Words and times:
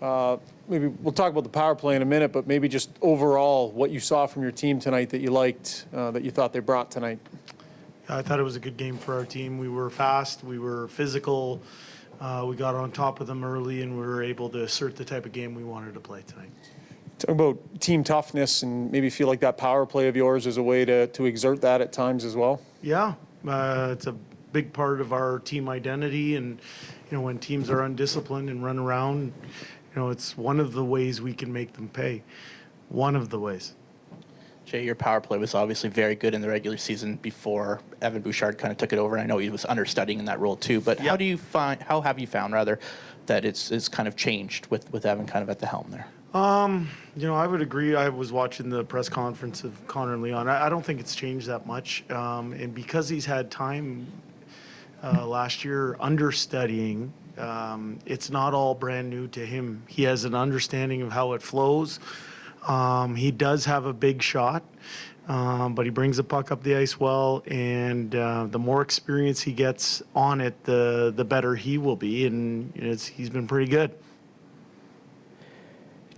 Uh, 0.00 0.36
Maybe, 0.68 0.88
we'll 0.88 1.14
talk 1.14 1.32
about 1.32 1.44
the 1.44 1.50
power 1.50 1.74
play 1.74 1.96
in 1.96 2.02
a 2.02 2.04
minute, 2.04 2.30
but 2.30 2.46
maybe 2.46 2.68
just 2.68 2.90
overall, 3.00 3.70
what 3.70 3.90
you 3.90 4.00
saw 4.00 4.26
from 4.26 4.42
your 4.42 4.52
team 4.52 4.78
tonight 4.78 5.08
that 5.10 5.22
you 5.22 5.30
liked, 5.30 5.86
uh, 5.94 6.10
that 6.10 6.22
you 6.22 6.30
thought 6.30 6.52
they 6.52 6.60
brought 6.60 6.90
tonight. 6.90 7.18
I 8.06 8.20
thought 8.20 8.38
it 8.38 8.42
was 8.42 8.56
a 8.56 8.60
good 8.60 8.76
game 8.76 8.98
for 8.98 9.14
our 9.14 9.24
team. 9.24 9.58
We 9.58 9.68
were 9.68 9.88
fast, 9.88 10.44
we 10.44 10.58
were 10.58 10.88
physical, 10.88 11.62
uh, 12.20 12.44
we 12.46 12.54
got 12.54 12.74
on 12.74 12.92
top 12.92 13.20
of 13.20 13.26
them 13.26 13.42
early, 13.44 13.80
and 13.80 13.98
we 13.98 14.04
were 14.04 14.22
able 14.22 14.50
to 14.50 14.64
assert 14.64 14.94
the 14.94 15.06
type 15.06 15.24
of 15.24 15.32
game 15.32 15.54
we 15.54 15.64
wanted 15.64 15.94
to 15.94 16.00
play 16.00 16.22
tonight. 16.26 16.50
Talk 17.18 17.30
about 17.30 17.80
team 17.80 18.04
toughness 18.04 18.62
and 18.62 18.92
maybe 18.92 19.08
feel 19.08 19.26
like 19.26 19.40
that 19.40 19.56
power 19.56 19.86
play 19.86 20.06
of 20.08 20.16
yours 20.16 20.46
is 20.46 20.58
a 20.58 20.62
way 20.62 20.84
to, 20.84 21.06
to 21.08 21.24
exert 21.24 21.62
that 21.62 21.80
at 21.80 21.94
times 21.94 22.24
as 22.24 22.36
well. 22.36 22.60
Yeah, 22.82 23.14
uh, 23.46 23.88
it's 23.92 24.06
a 24.06 24.14
big 24.52 24.72
part 24.72 25.00
of 25.00 25.12
our 25.12 25.38
team 25.38 25.68
identity, 25.68 26.36
and 26.36 26.58
you 27.10 27.16
know 27.16 27.22
when 27.22 27.38
teams 27.38 27.70
are 27.70 27.82
undisciplined 27.82 28.50
and 28.50 28.62
run 28.62 28.78
around, 28.78 29.32
you 29.94 30.00
know 30.02 30.10
it's 30.10 30.36
one 30.36 30.60
of 30.60 30.72
the 30.72 30.84
ways 30.84 31.20
we 31.20 31.32
can 31.32 31.52
make 31.52 31.72
them 31.74 31.88
pay. 31.88 32.22
One 32.88 33.16
of 33.16 33.28
the 33.30 33.38
ways. 33.38 33.74
Jay, 34.64 34.84
your 34.84 34.94
power 34.94 35.20
play 35.20 35.38
was 35.38 35.54
obviously 35.54 35.88
very 35.88 36.14
good 36.14 36.34
in 36.34 36.42
the 36.42 36.48
regular 36.48 36.76
season 36.76 37.16
before 37.16 37.80
Evan 38.02 38.20
Bouchard 38.20 38.58
kind 38.58 38.70
of 38.70 38.76
took 38.76 38.92
it 38.92 38.98
over. 38.98 39.16
And 39.16 39.22
I 39.22 39.26
know 39.26 39.38
he 39.38 39.48
was 39.48 39.64
understudying 39.64 40.18
in 40.18 40.26
that 40.26 40.40
role 40.40 40.56
too. 40.56 40.80
But 40.82 41.00
Yeah. 41.02 41.10
how 41.10 41.16
do 41.16 41.24
you 41.24 41.38
find? 41.38 41.80
How 41.82 42.02
have 42.02 42.18
you 42.18 42.26
found 42.26 42.52
rather 42.52 42.78
that 43.26 43.44
it's 43.46 43.70
it's 43.70 43.88
kind 43.88 44.06
of 44.06 44.14
changed 44.16 44.66
with 44.66 44.90
with 44.92 45.06
Evan 45.06 45.26
kind 45.26 45.42
of 45.42 45.48
at 45.48 45.58
the 45.58 45.66
helm 45.66 45.86
there? 45.90 46.06
You 47.16 47.26
know, 47.26 47.34
I 47.34 47.46
would 47.48 47.62
agree. 47.62 47.96
I 47.96 48.10
was 48.10 48.30
watching 48.30 48.68
the 48.70 48.84
press 48.84 49.08
conference 49.08 49.64
of 49.64 49.84
Connor 49.88 50.12
and 50.14 50.22
Leon. 50.22 50.48
I, 50.48 50.66
I 50.66 50.68
don't 50.68 50.84
think 50.84 51.00
it's 51.00 51.14
changed 51.16 51.46
that 51.48 51.66
much. 51.66 52.04
Um, 52.10 52.52
and 52.52 52.72
because 52.74 53.08
he's 53.08 53.24
had 53.24 53.50
time 53.50 54.06
uh, 55.02 55.26
last 55.26 55.64
year 55.64 55.96
understudying, 55.98 57.12
um, 57.38 57.98
it's 58.06 58.30
not 58.30 58.54
all 58.54 58.74
brand 58.74 59.10
new 59.10 59.28
to 59.28 59.44
him. 59.44 59.82
He 59.86 60.04
has 60.04 60.24
an 60.24 60.34
understanding 60.34 61.02
of 61.02 61.12
how 61.12 61.32
it 61.32 61.42
flows. 61.42 62.00
Um, 62.66 63.16
he 63.16 63.30
does 63.30 63.64
have 63.64 63.86
a 63.86 63.92
big 63.92 64.22
shot, 64.22 64.62
um, 65.28 65.74
but 65.74 65.86
he 65.86 65.90
brings 65.90 66.16
the 66.16 66.24
puck 66.24 66.50
up 66.50 66.62
the 66.62 66.76
ice 66.76 66.98
well. 66.98 67.42
And 67.46 68.14
uh, 68.14 68.46
the 68.48 68.58
more 68.58 68.82
experience 68.82 69.40
he 69.40 69.52
gets 69.52 70.02
on 70.14 70.40
it, 70.40 70.64
the 70.64 71.12
the 71.14 71.24
better 71.24 71.54
he 71.54 71.78
will 71.78 71.96
be. 71.96 72.26
And 72.26 72.72
it's, 72.74 73.06
he's 73.06 73.30
been 73.30 73.46
pretty 73.46 73.70
good. 73.70 73.92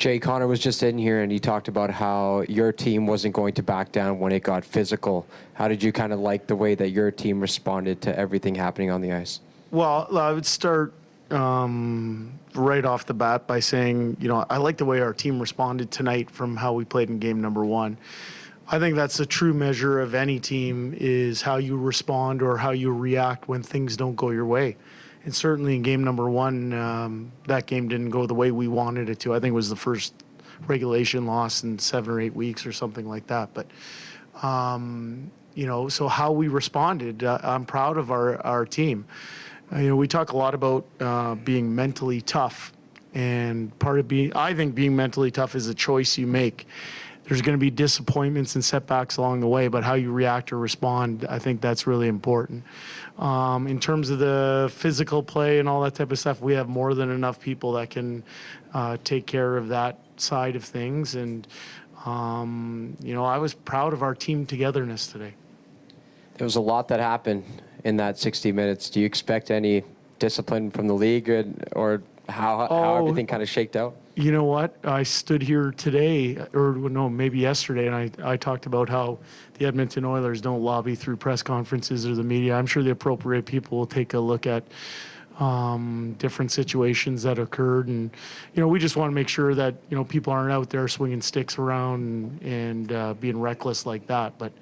Jay 0.00 0.18
Connor 0.18 0.46
was 0.46 0.60
just 0.60 0.82
in 0.82 0.96
here 0.96 1.20
and 1.20 1.30
he 1.30 1.38
talked 1.38 1.68
about 1.68 1.90
how 1.90 2.42
your 2.48 2.72
team 2.72 3.06
wasn't 3.06 3.34
going 3.34 3.52
to 3.52 3.62
back 3.62 3.92
down 3.92 4.18
when 4.18 4.32
it 4.32 4.42
got 4.42 4.64
physical. 4.64 5.26
How 5.52 5.68
did 5.68 5.82
you 5.82 5.92
kind 5.92 6.14
of 6.14 6.18
like 6.18 6.46
the 6.46 6.56
way 6.56 6.74
that 6.74 6.88
your 6.88 7.10
team 7.10 7.38
responded 7.38 8.00
to 8.00 8.18
everything 8.18 8.54
happening 8.54 8.90
on 8.90 9.02
the 9.02 9.12
ice? 9.12 9.40
Well, 9.70 10.08
I 10.16 10.32
would 10.32 10.46
start 10.46 10.94
um, 11.32 12.38
right 12.54 12.84
off 12.84 13.06
the 13.06 13.14
bat 13.14 13.46
by 13.46 13.60
saying, 13.60 14.16
you 14.20 14.28
know, 14.28 14.44
I 14.48 14.58
like 14.58 14.78
the 14.78 14.84
way 14.84 15.00
our 15.00 15.14
team 15.14 15.40
responded 15.40 15.90
tonight 15.90 16.30
from 16.30 16.56
how 16.56 16.72
we 16.72 16.84
played 16.84 17.10
in 17.10 17.18
game 17.18 17.40
number 17.40 17.64
one. 17.64 17.98
I 18.72 18.78
think 18.78 18.94
that's 18.94 19.18
a 19.18 19.26
true 19.26 19.52
measure 19.52 20.00
of 20.00 20.14
any 20.14 20.38
team 20.38 20.94
is 20.96 21.42
how 21.42 21.56
you 21.56 21.76
respond 21.76 22.40
or 22.40 22.56
how 22.58 22.70
you 22.70 22.92
react 22.92 23.48
when 23.48 23.62
things 23.62 23.96
don't 23.96 24.14
go 24.14 24.30
your 24.30 24.46
way. 24.46 24.76
And 25.24 25.34
certainly 25.34 25.74
in 25.76 25.82
game 25.82 26.04
number 26.04 26.30
one, 26.30 26.72
um, 26.72 27.32
that 27.46 27.66
game 27.66 27.88
didn't 27.88 28.10
go 28.10 28.26
the 28.26 28.34
way 28.34 28.52
we 28.52 28.68
wanted 28.68 29.10
it 29.10 29.18
to. 29.20 29.34
I 29.34 29.40
think 29.40 29.52
it 29.52 29.56
was 29.56 29.70
the 29.70 29.76
first 29.76 30.14
regulation 30.66 31.26
loss 31.26 31.64
in 31.64 31.78
seven 31.78 32.12
or 32.12 32.20
eight 32.20 32.34
weeks 32.34 32.64
or 32.64 32.72
something 32.72 33.08
like 33.08 33.26
that. 33.26 33.52
But 33.54 33.66
um, 34.42 35.30
you 35.54 35.66
know, 35.66 35.88
so 35.88 36.08
how 36.08 36.32
we 36.32 36.48
responded, 36.48 37.24
uh, 37.24 37.38
I'm 37.42 37.66
proud 37.66 37.98
of 37.98 38.10
our, 38.10 38.40
our 38.46 38.64
team. 38.64 39.06
Uh, 39.72 39.78
you 39.78 39.88
know, 39.88 39.96
we 39.96 40.08
talk 40.08 40.32
a 40.32 40.36
lot 40.36 40.54
about 40.54 40.84
uh, 40.98 41.34
being 41.36 41.74
mentally 41.74 42.20
tough, 42.20 42.72
and 43.14 43.76
part 43.78 43.98
of 43.98 44.08
being, 44.08 44.32
I 44.34 44.52
think 44.54 44.74
being 44.74 44.96
mentally 44.96 45.30
tough 45.30 45.54
is 45.54 45.68
a 45.68 45.74
choice 45.74 46.18
you 46.18 46.26
make. 46.26 46.66
There's 47.24 47.42
going 47.42 47.56
to 47.56 47.60
be 47.60 47.70
disappointments 47.70 48.56
and 48.56 48.64
setbacks 48.64 49.16
along 49.16 49.38
the 49.38 49.46
way, 49.46 49.68
but 49.68 49.84
how 49.84 49.94
you 49.94 50.10
react 50.10 50.52
or 50.52 50.58
respond, 50.58 51.24
I 51.28 51.38
think 51.38 51.60
that's 51.60 51.86
really 51.86 52.08
important. 52.08 52.64
Um, 53.18 53.68
in 53.68 53.78
terms 53.78 54.10
of 54.10 54.18
the 54.18 54.72
physical 54.74 55.22
play 55.22 55.60
and 55.60 55.68
all 55.68 55.82
that 55.82 55.94
type 55.94 56.10
of 56.10 56.18
stuff, 56.18 56.40
we 56.40 56.54
have 56.54 56.68
more 56.68 56.92
than 56.94 57.08
enough 57.08 57.40
people 57.40 57.72
that 57.72 57.90
can 57.90 58.24
uh, 58.74 58.96
take 59.04 59.26
care 59.26 59.56
of 59.56 59.68
that 59.68 60.00
side 60.16 60.56
of 60.56 60.64
things. 60.64 61.14
And, 61.14 61.46
um, 62.04 62.96
you 63.00 63.14
know, 63.14 63.24
I 63.24 63.38
was 63.38 63.54
proud 63.54 63.92
of 63.92 64.02
our 64.02 64.16
team 64.16 64.44
togetherness 64.44 65.06
today. 65.06 65.34
There 66.34 66.46
was 66.46 66.56
a 66.56 66.60
lot 66.60 66.88
that 66.88 66.98
happened 66.98 67.44
in 67.84 67.96
that 67.96 68.18
60 68.18 68.52
minutes. 68.52 68.90
Do 68.90 69.00
you 69.00 69.06
expect 69.06 69.50
any 69.50 69.82
discipline 70.18 70.70
from 70.70 70.86
the 70.86 70.94
league 70.94 71.28
and- 71.28 71.64
or 71.72 72.02
how, 72.28 72.58
how 72.58 72.66
Oh. 72.70 72.98
everything 72.98 73.26
kind 73.26 73.42
of 73.42 73.48
shaked 73.48 73.76
out? 73.76 73.96
You 74.16 74.32
know 74.32 74.44
what? 74.44 74.76
I 74.84 75.02
stood 75.02 75.40
here 75.42 75.72
today, 75.76 76.36
or 76.52 76.74
no, 76.74 77.08
maybe 77.08 77.38
yesterday, 77.38 77.86
and 77.86 77.94
I, 77.94 78.10
I 78.32 78.36
talked 78.36 78.66
about 78.66 78.88
how 78.88 79.18
the 79.58 79.66
Edmonton 79.66 80.04
Oilers 80.04 80.40
don't 80.40 80.62
lobby 80.62 80.94
through 80.94 81.16
press 81.16 81.42
conferences 81.42 82.06
or 82.06 82.14
the 82.14 82.22
media. 82.24 82.54
I'm 82.54 82.66
sure 82.66 82.82
the 82.82 82.90
appropriate 82.90 83.46
people 83.46 83.78
will 83.78 83.86
take 83.86 84.12
a 84.12 84.18
look 84.20 84.46
at 84.46 84.64
um, 85.38 86.16
different 86.18 86.52
situations 86.52 87.22
that 87.22 87.38
occurred, 87.38 87.88
and 87.88 88.10
you 88.54 88.60
know, 88.60 88.68
we 88.68 88.78
just 88.78 88.94
want 88.96 89.10
to 89.10 89.14
make 89.14 89.28
sure 89.28 89.54
that 89.54 89.74
you 89.88 89.96
know 89.96 90.04
people 90.04 90.32
aren't 90.34 90.52
out 90.52 90.68
there 90.68 90.86
swinging 90.86 91.22
sticks 91.22 91.56
around 91.56 92.02
and, 92.02 92.42
and 92.42 92.92
uh, 92.92 93.14
being 93.14 93.40
reckless 93.40 93.86
like 93.86 94.06
that. 94.08 94.36
But 94.36 94.52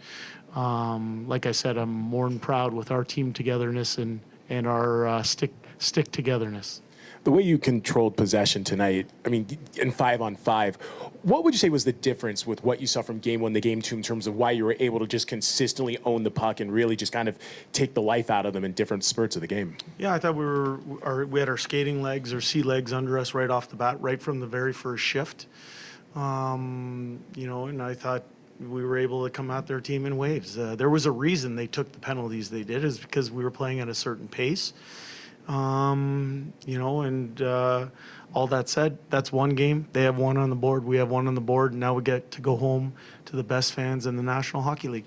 um, 0.54 1.26
like 1.28 1.46
I 1.46 1.52
said, 1.52 1.76
I'm 1.76 1.90
more 1.90 2.28
than 2.28 2.38
proud 2.38 2.72
with 2.72 2.90
our 2.90 3.04
team 3.04 3.32
togetherness 3.32 3.98
and 3.98 4.20
and 4.48 4.66
our 4.66 5.06
uh, 5.06 5.22
stick 5.22 5.52
stick 5.78 6.10
togetherness. 6.10 6.80
the 7.24 7.30
way 7.30 7.42
you 7.42 7.58
controlled 7.58 8.16
possession 8.16 8.64
tonight, 8.64 9.10
I 9.26 9.28
mean, 9.28 9.46
in 9.76 9.90
five 9.90 10.22
on 10.22 10.34
five, 10.34 10.76
what 11.22 11.44
would 11.44 11.52
you 11.52 11.58
say 11.58 11.68
was 11.68 11.84
the 11.84 11.92
difference 11.92 12.46
with 12.46 12.64
what 12.64 12.80
you 12.80 12.86
saw 12.86 13.02
from 13.02 13.18
game 13.18 13.40
one 13.40 13.52
to 13.54 13.60
game 13.60 13.82
two 13.82 13.96
in 13.96 14.02
terms 14.02 14.26
of 14.26 14.36
why 14.36 14.52
you 14.52 14.64
were 14.64 14.76
able 14.78 14.98
to 15.00 15.06
just 15.06 15.26
consistently 15.26 15.98
own 16.04 16.22
the 16.22 16.30
puck 16.30 16.60
and 16.60 16.72
really 16.72 16.96
just 16.96 17.12
kind 17.12 17.28
of 17.28 17.36
take 17.72 17.92
the 17.92 18.00
life 18.00 18.30
out 18.30 18.46
of 18.46 18.52
them 18.54 18.64
in 18.64 18.72
different 18.72 19.04
spurts 19.04 19.36
of 19.36 19.42
the 19.42 19.46
game? 19.48 19.76
Yeah, 19.98 20.14
I 20.14 20.18
thought 20.18 20.36
we 20.36 20.44
were, 20.44 20.80
our, 21.02 21.26
we 21.26 21.40
had 21.40 21.48
our 21.48 21.58
skating 21.58 22.00
legs 22.02 22.32
or 22.32 22.40
sea 22.40 22.62
legs 22.62 22.92
under 22.92 23.18
us 23.18 23.34
right 23.34 23.50
off 23.50 23.68
the 23.68 23.76
bat, 23.76 24.00
right 24.00 24.22
from 24.22 24.40
the 24.40 24.46
very 24.46 24.72
first 24.72 25.04
shift. 25.04 25.46
Um, 26.14 27.20
you 27.36 27.46
know, 27.46 27.66
and 27.66 27.82
I 27.82 27.94
thought 27.94 28.22
we 28.60 28.84
were 28.84 28.98
able 28.98 29.24
to 29.24 29.30
come 29.30 29.50
out 29.50 29.66
their 29.66 29.80
team 29.80 30.06
in 30.06 30.16
waves. 30.16 30.58
Uh, 30.58 30.74
there 30.76 30.90
was 30.90 31.06
a 31.06 31.12
reason 31.12 31.56
they 31.56 31.66
took 31.66 31.92
the 31.92 31.98
penalties 31.98 32.50
they 32.50 32.64
did, 32.64 32.84
is 32.84 32.98
because 32.98 33.30
we 33.30 33.44
were 33.44 33.50
playing 33.50 33.80
at 33.80 33.88
a 33.88 33.94
certain 33.94 34.28
pace. 34.28 34.72
Um, 35.46 36.52
you 36.66 36.78
know, 36.78 37.02
and 37.02 37.40
uh, 37.40 37.86
all 38.34 38.46
that 38.48 38.68
said, 38.68 38.98
that's 39.08 39.32
one 39.32 39.50
game. 39.50 39.88
They 39.92 40.02
have 40.02 40.18
one 40.18 40.36
on 40.36 40.50
the 40.50 40.56
board. 40.56 40.84
We 40.84 40.98
have 40.98 41.08
one 41.08 41.26
on 41.26 41.34
the 41.34 41.40
board. 41.40 41.72
And 41.72 41.80
now 41.80 41.94
we 41.94 42.02
get 42.02 42.30
to 42.32 42.40
go 42.40 42.56
home 42.56 42.92
to 43.26 43.36
the 43.36 43.42
best 43.42 43.72
fans 43.72 44.06
in 44.06 44.16
the 44.16 44.22
National 44.22 44.62
Hockey 44.62 44.88
League. 44.88 45.06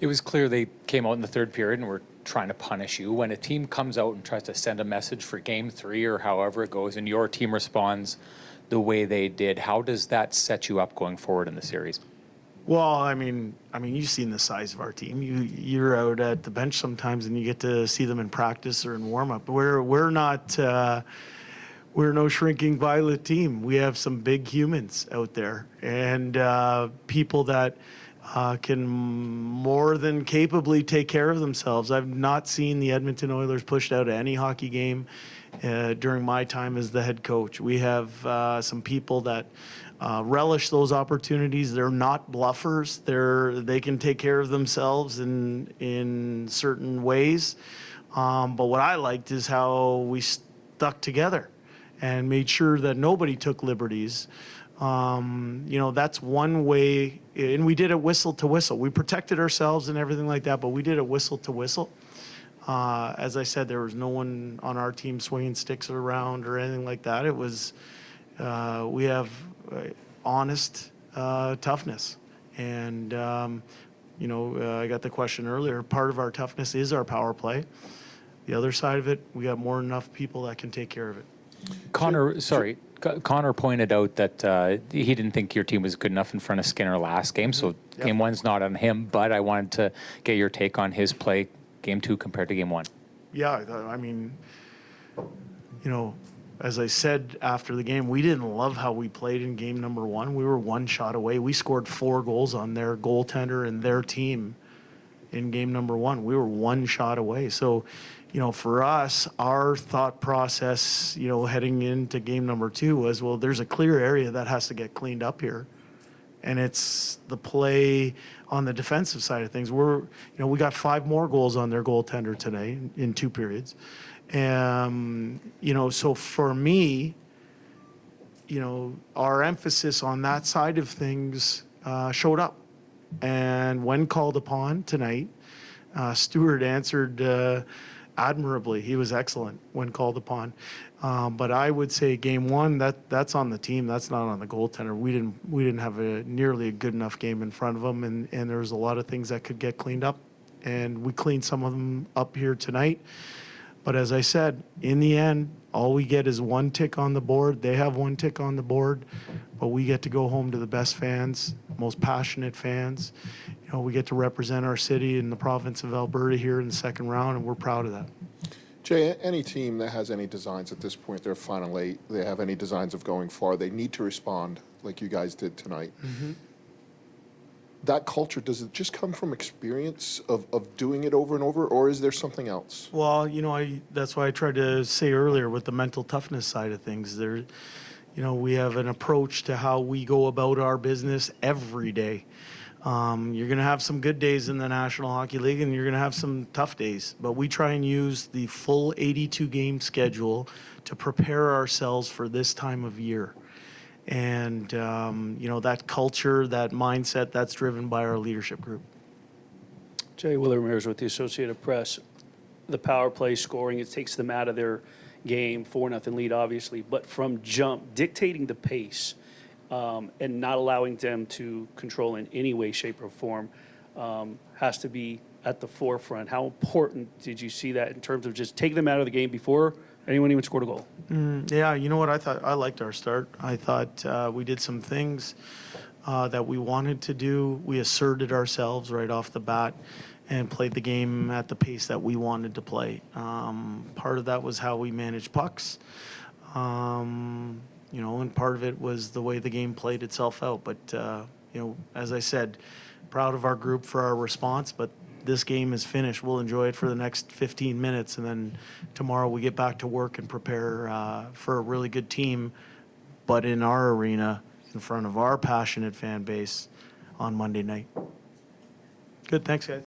It 0.00 0.06
was 0.06 0.20
clear 0.20 0.48
they 0.48 0.66
came 0.86 1.06
out 1.06 1.12
in 1.12 1.22
the 1.22 1.28
third 1.28 1.52
period 1.52 1.80
and 1.80 1.88
were 1.88 2.02
trying 2.24 2.48
to 2.48 2.54
punish 2.54 3.00
you. 3.00 3.12
When 3.12 3.32
a 3.32 3.36
team 3.36 3.66
comes 3.66 3.98
out 3.98 4.14
and 4.14 4.24
tries 4.24 4.44
to 4.44 4.54
send 4.54 4.78
a 4.78 4.84
message 4.84 5.24
for 5.24 5.38
game 5.38 5.70
three 5.70 6.04
or 6.04 6.18
however 6.18 6.62
it 6.62 6.70
goes, 6.70 6.96
and 6.96 7.08
your 7.08 7.26
team 7.28 7.52
responds 7.52 8.16
the 8.68 8.78
way 8.78 9.04
they 9.04 9.28
did, 9.28 9.60
how 9.60 9.82
does 9.82 10.06
that 10.08 10.34
set 10.34 10.68
you 10.68 10.80
up 10.80 10.94
going 10.94 11.16
forward 11.16 11.48
in 11.48 11.56
the 11.56 11.62
series? 11.62 11.98
Well, 12.64 12.94
I 12.94 13.14
mean, 13.14 13.54
I 13.72 13.80
mean, 13.80 13.96
you've 13.96 14.08
seen 14.08 14.30
the 14.30 14.38
size 14.38 14.72
of 14.72 14.80
our 14.80 14.92
team. 14.92 15.22
You 15.22 15.34
you're 15.42 15.96
out 15.96 16.20
at 16.20 16.44
the 16.44 16.50
bench 16.50 16.78
sometimes, 16.78 17.26
and 17.26 17.36
you 17.36 17.44
get 17.44 17.60
to 17.60 17.88
see 17.88 18.04
them 18.04 18.20
in 18.20 18.28
practice 18.28 18.86
or 18.86 18.94
in 18.94 19.10
warm 19.10 19.32
up. 19.32 19.48
We're 19.48 19.82
we're 19.82 20.10
not 20.10 20.56
uh, 20.58 21.02
we're 21.92 22.12
no 22.12 22.28
shrinking 22.28 22.78
violet 22.78 23.24
team. 23.24 23.62
We 23.62 23.76
have 23.76 23.98
some 23.98 24.20
big 24.20 24.46
humans 24.46 25.08
out 25.10 25.34
there, 25.34 25.66
and 25.82 26.36
uh, 26.36 26.90
people 27.08 27.44
that 27.44 27.76
uh, 28.34 28.56
can 28.58 28.86
more 28.86 29.98
than 29.98 30.24
capably 30.24 30.84
take 30.84 31.08
care 31.08 31.30
of 31.30 31.40
themselves. 31.40 31.90
I've 31.90 32.06
not 32.06 32.46
seen 32.46 32.78
the 32.78 32.92
Edmonton 32.92 33.32
Oilers 33.32 33.64
pushed 33.64 33.92
out 33.92 34.08
of 34.08 34.14
any 34.14 34.34
hockey 34.36 34.68
game 34.68 35.06
uh, 35.62 35.94
during 35.94 36.24
my 36.24 36.44
time 36.44 36.76
as 36.76 36.90
the 36.90 37.02
head 37.02 37.22
coach. 37.22 37.60
We 37.60 37.78
have 37.78 38.26
uh, 38.26 38.62
some 38.62 38.82
people 38.82 39.20
that 39.22 39.46
uh, 40.00 40.22
relish 40.24 40.70
those 40.70 40.92
opportunities. 40.92 41.72
They're 41.72 41.90
not 41.90 42.32
bluffers. 42.32 43.04
They're 43.04 43.60
they 43.60 43.80
can 43.80 43.98
take 43.98 44.18
care 44.18 44.40
of 44.40 44.48
themselves 44.48 45.20
in 45.20 45.72
in 45.78 46.48
certain 46.48 47.02
ways. 47.02 47.56
Um, 48.14 48.56
but 48.56 48.66
what 48.66 48.80
I 48.80 48.96
liked 48.96 49.30
is 49.30 49.46
how 49.46 49.98
we 50.08 50.20
stuck 50.20 51.00
together 51.00 51.48
and 52.00 52.28
made 52.28 52.50
sure 52.50 52.78
that 52.80 52.96
nobody 52.96 53.36
took 53.36 53.62
liberties. 53.62 54.28
Um, 54.80 55.64
you 55.68 55.78
know, 55.78 55.92
that's 55.92 56.20
one 56.20 56.64
way, 56.64 57.20
and 57.36 57.64
we 57.64 57.76
did 57.76 57.92
it 57.92 58.00
whistle 58.00 58.32
to 58.34 58.48
whistle. 58.48 58.78
We 58.78 58.90
protected 58.90 59.38
ourselves 59.38 59.88
and 59.88 59.96
everything 59.96 60.26
like 60.26 60.42
that, 60.42 60.60
but 60.60 60.68
we 60.68 60.82
did 60.82 60.98
it 60.98 61.06
whistle 61.06 61.38
to 61.38 61.52
whistle. 61.52 61.90
Uh, 62.66 63.14
as 63.18 63.36
I 63.36 63.42
said, 63.42 63.68
there 63.68 63.80
was 63.80 63.94
no 63.94 64.08
one 64.08 64.60
on 64.62 64.76
our 64.76 64.92
team 64.92 65.18
swinging 65.18 65.54
sticks 65.54 65.90
around 65.90 66.46
or 66.46 66.58
anything 66.58 66.84
like 66.84 67.02
that. 67.02 67.26
It 67.26 67.34
was, 67.36 67.72
uh, 68.38 68.86
we 68.88 69.04
have 69.04 69.30
uh, 69.70 69.84
honest 70.24 70.92
uh, 71.16 71.56
toughness. 71.60 72.16
And, 72.56 73.12
um, 73.14 73.62
you 74.18 74.28
know, 74.28 74.56
uh, 74.60 74.80
I 74.80 74.86
got 74.86 75.02
the 75.02 75.10
question 75.10 75.48
earlier. 75.48 75.82
Part 75.82 76.10
of 76.10 76.18
our 76.18 76.30
toughness 76.30 76.74
is 76.74 76.92
our 76.92 77.04
power 77.04 77.34
play. 77.34 77.64
The 78.46 78.54
other 78.54 78.72
side 78.72 78.98
of 78.98 79.08
it, 79.08 79.20
we 79.34 79.44
got 79.44 79.58
more 79.58 79.76
than 79.76 79.86
enough 79.86 80.12
people 80.12 80.42
that 80.42 80.58
can 80.58 80.70
take 80.70 80.88
care 80.88 81.08
of 81.08 81.16
it. 81.18 81.24
Connor, 81.92 82.40
sorry, 82.40 82.76
Co- 83.00 83.20
Connor 83.20 83.52
pointed 83.52 83.92
out 83.92 84.16
that 84.16 84.44
uh, 84.44 84.76
he 84.90 85.14
didn't 85.14 85.30
think 85.32 85.54
your 85.54 85.64
team 85.64 85.82
was 85.82 85.96
good 85.96 86.10
enough 86.12 86.34
in 86.34 86.40
front 86.40 86.58
of 86.58 86.66
Skinner 86.66 86.98
last 86.98 87.34
game, 87.34 87.52
so 87.52 87.74
Yep. 87.98 88.06
game 88.06 88.18
one's 88.18 88.42
not 88.42 88.62
on 88.62 88.74
him. 88.74 89.04
But 89.04 89.32
I 89.32 89.40
wanted 89.40 89.72
to 89.72 89.92
get 90.24 90.36
your 90.36 90.48
take 90.48 90.78
on 90.78 90.92
his 90.92 91.12
play, 91.12 91.48
game 91.82 92.00
two 92.00 92.16
compared 92.16 92.48
to 92.48 92.54
game 92.54 92.70
one. 92.70 92.86
Yeah, 93.32 93.64
I 93.88 93.96
mean, 93.96 94.36
you 95.16 95.90
know, 95.90 96.14
as 96.60 96.78
I 96.78 96.86
said 96.86 97.36
after 97.42 97.74
the 97.74 97.82
game, 97.82 98.08
we 98.08 98.22
didn't 98.22 98.48
love 98.48 98.76
how 98.76 98.92
we 98.92 99.08
played 99.08 99.42
in 99.42 99.56
game 99.56 99.80
number 99.80 100.06
one. 100.06 100.34
We 100.34 100.44
were 100.44 100.58
one 100.58 100.86
shot 100.86 101.14
away. 101.14 101.38
We 101.38 101.52
scored 101.52 101.88
four 101.88 102.22
goals 102.22 102.54
on 102.54 102.74
their 102.74 102.96
goaltender 102.96 103.66
and 103.66 103.82
their 103.82 104.02
team 104.02 104.54
in 105.32 105.50
game 105.50 105.72
number 105.72 105.96
one. 105.96 106.24
We 106.24 106.36
were 106.36 106.46
one 106.46 106.86
shot 106.86 107.18
away. 107.18 107.48
So, 107.48 107.84
you 108.32 108.38
know, 108.38 108.52
for 108.52 108.82
us, 108.82 109.28
our 109.38 109.76
thought 109.76 110.20
process, 110.20 111.16
you 111.18 111.28
know, 111.28 111.46
heading 111.46 111.82
into 111.82 112.20
game 112.20 112.46
number 112.46 112.70
two 112.70 112.96
was, 112.96 113.22
well, 113.22 113.36
there's 113.38 113.60
a 113.60 113.66
clear 113.66 113.98
area 113.98 114.30
that 114.30 114.46
has 114.46 114.68
to 114.68 114.74
get 114.74 114.94
cleaned 114.94 115.22
up 115.22 115.40
here 115.40 115.66
and 116.42 116.58
it's 116.58 117.18
the 117.28 117.36
play 117.36 118.14
on 118.48 118.64
the 118.64 118.72
defensive 118.72 119.22
side 119.22 119.42
of 119.42 119.50
things. 119.50 119.72
We're, 119.72 119.98
you 119.98 120.08
know, 120.38 120.46
we 120.46 120.58
got 120.58 120.74
five 120.74 121.06
more 121.06 121.28
goals 121.28 121.56
on 121.56 121.70
their 121.70 121.82
goaltender 121.82 122.36
today 122.36 122.78
in, 122.96 123.14
two 123.14 123.30
periods. 123.30 123.74
Um, 124.34 125.40
you 125.60 125.74
know, 125.74 125.90
so 125.90 126.14
for 126.14 126.54
me, 126.54 127.14
you 128.48 128.60
know, 128.60 128.96
our 129.16 129.42
emphasis 129.42 130.02
on 130.02 130.22
that 130.22 130.46
side 130.46 130.78
of 130.78 130.88
things 130.88 131.64
uh, 131.84 132.12
showed 132.12 132.40
up. 132.40 132.56
And 133.20 133.84
when 133.84 134.06
called 134.06 134.36
upon 134.36 134.82
tonight, 134.84 135.28
uh, 135.94 136.14
Stuart 136.14 136.62
answered 136.62 137.20
uh, 137.20 137.62
admirably. 138.16 138.80
He 138.80 138.96
was 138.96 139.12
excellent 139.12 139.60
when 139.72 139.90
called 139.90 140.16
upon. 140.16 140.52
Um, 141.02 141.36
but 141.36 141.50
I 141.50 141.70
would 141.70 141.90
say 141.90 142.16
game 142.16 142.48
one, 142.48 142.78
that 142.78 143.08
that's 143.08 143.34
on 143.34 143.50
the 143.50 143.58
team. 143.58 143.86
That's 143.86 144.10
not 144.10 144.28
on 144.28 144.40
the 144.40 144.46
goaltender. 144.46 144.96
We 144.96 145.12
didn't 145.12 145.50
we 145.50 145.64
didn't 145.64 145.80
have 145.80 145.98
a 145.98 146.22
nearly 146.24 146.68
a 146.68 146.72
good 146.72 146.94
enough 146.94 147.18
game 147.18 147.42
in 147.42 147.50
front 147.50 147.76
of 147.76 147.82
them, 147.82 148.04
and 148.04 148.28
and 148.32 148.48
there 148.48 148.58
was 148.58 148.70
a 148.70 148.76
lot 148.76 148.98
of 148.98 149.06
things 149.06 149.28
that 149.30 149.44
could 149.44 149.58
get 149.58 149.78
cleaned 149.78 150.04
up, 150.04 150.18
and 150.62 151.04
we 151.04 151.12
cleaned 151.12 151.44
some 151.44 151.64
of 151.64 151.72
them 151.72 152.06
up 152.14 152.36
here 152.36 152.54
tonight. 152.54 153.00
But 153.84 153.96
as 153.96 154.12
I 154.12 154.20
said, 154.20 154.62
in 154.80 155.00
the 155.00 155.16
end, 155.16 155.54
all 155.72 155.94
we 155.94 156.04
get 156.04 156.26
is 156.26 156.40
one 156.40 156.70
tick 156.70 156.98
on 156.98 157.14
the 157.14 157.20
board. 157.20 157.62
They 157.62 157.76
have 157.76 157.96
one 157.96 158.16
tick 158.16 158.40
on 158.40 158.56
the 158.56 158.62
board, 158.62 159.04
but 159.58 159.68
we 159.68 159.84
get 159.84 160.02
to 160.02 160.08
go 160.08 160.28
home 160.28 160.50
to 160.50 160.58
the 160.58 160.66
best 160.66 160.96
fans, 160.96 161.54
most 161.78 162.00
passionate 162.00 162.54
fans. 162.54 163.12
You 163.48 163.72
know, 163.72 163.80
we 163.80 163.92
get 163.92 164.06
to 164.06 164.14
represent 164.14 164.66
our 164.66 164.76
city 164.76 165.18
and 165.18 165.32
the 165.32 165.36
province 165.36 165.82
of 165.82 165.94
Alberta 165.94 166.36
here 166.36 166.60
in 166.60 166.68
the 166.68 166.74
second 166.74 167.08
round, 167.08 167.38
and 167.38 167.46
we're 167.46 167.54
proud 167.54 167.86
of 167.86 167.92
that. 167.92 168.08
Jay, 168.82 169.14
any 169.22 169.42
team 169.42 169.78
that 169.78 169.90
has 169.90 170.10
any 170.10 170.26
designs 170.26 170.72
at 170.72 170.80
this 170.80 170.96
point, 170.96 171.22
they're 171.22 171.34
final 171.34 171.78
eight, 171.78 171.98
they 172.10 172.24
have 172.24 172.40
any 172.40 172.54
designs 172.54 172.94
of 172.94 173.04
going 173.04 173.28
far, 173.28 173.56
they 173.56 173.70
need 173.70 173.92
to 173.92 174.02
respond 174.02 174.60
like 174.82 175.00
you 175.00 175.08
guys 175.08 175.34
did 175.34 175.56
tonight. 175.56 175.92
Mm-hmm. 176.04 176.32
That 177.84 178.06
culture, 178.06 178.40
does 178.40 178.62
it 178.62 178.72
just 178.72 178.92
come 178.92 179.12
from 179.12 179.32
experience 179.32 180.20
of, 180.28 180.46
of 180.52 180.76
doing 180.76 181.04
it 181.04 181.14
over 181.14 181.34
and 181.34 181.42
over, 181.42 181.66
or 181.66 181.88
is 181.88 182.00
there 182.00 182.12
something 182.12 182.46
else? 182.48 182.88
Well, 182.92 183.26
you 183.26 183.42
know, 183.42 183.54
I, 183.54 183.80
that's 183.90 184.14
why 184.14 184.28
I 184.28 184.30
tried 184.30 184.54
to 184.54 184.84
say 184.84 185.12
earlier 185.12 185.50
with 185.50 185.64
the 185.64 185.72
mental 185.72 186.04
toughness 186.04 186.46
side 186.46 186.70
of 186.70 186.80
things. 186.80 187.16
There, 187.16 187.36
you 187.36 188.22
know, 188.22 188.34
we 188.34 188.54
have 188.54 188.76
an 188.76 188.88
approach 188.88 189.42
to 189.44 189.56
how 189.56 189.80
we 189.80 190.04
go 190.04 190.26
about 190.26 190.58
our 190.58 190.78
business 190.78 191.30
every 191.42 191.90
day. 191.90 192.24
Um, 192.84 193.32
you're 193.32 193.46
going 193.46 193.58
to 193.58 193.64
have 193.64 193.80
some 193.80 194.00
good 194.00 194.18
days 194.18 194.48
in 194.48 194.58
the 194.58 194.68
National 194.68 195.10
Hockey 195.10 195.38
League, 195.38 195.60
and 195.60 195.72
you're 195.72 195.84
going 195.84 195.94
to 195.94 196.00
have 196.00 196.14
some 196.14 196.48
tough 196.52 196.76
days. 196.76 197.14
But 197.20 197.32
we 197.32 197.48
try 197.48 197.72
and 197.72 197.84
use 197.84 198.26
the 198.26 198.46
full 198.48 198.92
82 198.96 199.46
game 199.46 199.80
schedule 199.80 200.48
to 200.84 200.96
prepare 200.96 201.54
ourselves 201.54 202.08
for 202.08 202.28
this 202.28 202.52
time 202.54 202.84
of 202.84 202.98
year. 202.98 203.34
And 204.08 204.72
um, 204.74 205.36
you 205.38 205.48
know 205.48 205.60
that 205.60 205.86
culture, 205.86 206.46
that 206.48 206.72
mindset, 206.72 207.30
that's 207.30 207.54
driven 207.54 207.88
by 207.88 208.04
our 208.04 208.18
leadership 208.18 208.60
group. 208.60 208.82
Jay 210.16 210.36
Willer 210.36 210.60
Ramirez 210.60 210.86
with 210.86 210.98
the 210.98 211.06
Associated 211.06 211.60
Press. 211.62 211.98
The 212.68 212.78
power 212.78 213.10
play 213.10 213.34
scoring, 213.34 213.80
it 213.80 213.90
takes 213.90 214.14
them 214.14 214.30
out 214.30 214.48
of 214.48 214.56
their 214.56 214.82
game, 215.26 215.64
four 215.64 215.90
nothing 215.90 216.16
lead, 216.16 216.32
obviously, 216.32 216.82
but 216.82 217.06
from 217.06 217.42
jump, 217.42 217.94
dictating 217.94 218.46
the 218.46 218.54
pace 218.54 219.14
um, 219.70 220.10
and 220.20 220.40
not 220.40 220.58
allowing 220.58 220.96
them 220.96 221.26
to 221.26 221.66
control 221.76 222.16
in 222.16 222.28
any 222.32 222.54
way, 222.54 222.72
shape, 222.72 223.02
or 223.02 223.08
form 223.08 223.48
um, 223.96 224.38
has 224.54 224.78
to 224.78 224.88
be 224.88 225.20
at 225.44 225.60
the 225.60 225.66
forefront. 225.66 226.28
How 226.28 226.44
important 226.44 227.08
did 227.20 227.40
you 227.40 227.50
see 227.50 227.72
that 227.72 227.88
in 227.88 228.00
terms 228.00 228.26
of 228.26 228.34
just 228.34 228.56
taking 228.56 228.76
them 228.76 228.86
out 228.86 229.00
of 229.00 229.06
the 229.06 229.10
game 229.10 229.30
before 229.30 229.74
anyone 230.08 230.30
even 230.30 230.42
scored 230.42 230.62
a 230.62 230.66
goal? 230.66 230.86
Yeah, 231.48 231.74
you 231.74 231.88
know 231.88 231.96
what? 231.96 232.08
I 232.08 232.18
thought 232.18 232.44
I 232.44 232.54
liked 232.54 232.80
our 232.80 232.92
start. 232.92 233.28
I 233.40 233.56
thought 233.56 234.04
uh, 234.04 234.30
we 234.32 234.44
did 234.44 234.60
some 234.60 234.80
things 234.80 235.34
uh, 236.06 236.28
that 236.28 236.46
we 236.46 236.58
wanted 236.58 237.00
to 237.02 237.14
do. 237.14 237.60
We 237.64 237.78
asserted 237.78 238.32
ourselves 238.32 238.90
right 238.90 239.10
off 239.10 239.32
the 239.32 239.40
bat 239.40 239.74
and 240.30 240.50
played 240.50 240.72
the 240.72 240.80
game 240.80 241.30
at 241.30 241.48
the 241.48 241.54
pace 241.54 241.86
that 241.86 242.02
we 242.02 242.16
wanted 242.16 242.54
to 242.54 242.62
play. 242.62 243.02
Um, 243.14 243.86
part 243.94 244.18
of 244.18 244.26
that 244.26 244.42
was 244.42 244.58
how 244.58 244.76
we 244.76 244.90
managed 244.90 245.32
pucks. 245.32 245.78
Um, 246.54 247.60
you 247.90 248.00
know, 248.00 248.20
and 248.20 248.34
part 248.34 248.56
of 248.56 248.64
it 248.64 248.80
was 248.80 249.10
the 249.10 249.20
way 249.20 249.38
the 249.38 249.50
game 249.50 249.74
played 249.74 250.02
itself 250.02 250.42
out. 250.42 250.64
But 250.64 250.94
uh, 250.94 251.24
you 251.52 251.60
know, 251.60 251.76
as 251.94 252.12
I 252.12 252.20
said, 252.20 252.58
proud 253.10 253.34
of 253.34 253.44
our 253.44 253.54
group 253.54 253.84
for 253.84 254.02
our 254.02 254.16
response. 254.16 254.72
But 254.72 254.90
this 255.24 255.44
game 255.44 255.72
is 255.72 255.84
finished. 255.84 256.22
We'll 256.22 256.40
enjoy 256.40 256.68
it 256.68 256.76
for 256.76 256.88
the 256.88 256.94
next 256.94 257.32
15 257.32 257.80
minutes, 257.80 258.18
and 258.18 258.26
then 258.26 258.58
tomorrow 258.94 259.28
we 259.28 259.40
get 259.40 259.56
back 259.56 259.78
to 259.78 259.86
work 259.86 260.18
and 260.18 260.28
prepare 260.28 260.88
uh, 260.88 261.26
for 261.32 261.58
a 261.58 261.60
really 261.60 261.88
good 261.88 262.10
team, 262.10 262.52
but 263.26 263.44
in 263.44 263.62
our 263.62 263.90
arena, 263.90 264.42
in 264.74 264.80
front 264.80 265.06
of 265.06 265.16
our 265.16 265.38
passionate 265.38 265.94
fan 265.94 266.22
base 266.22 266.68
on 267.18 267.34
Monday 267.34 267.62
night. 267.62 267.86
Good, 269.28 269.44
thanks, 269.44 269.66
guys. 269.66 269.80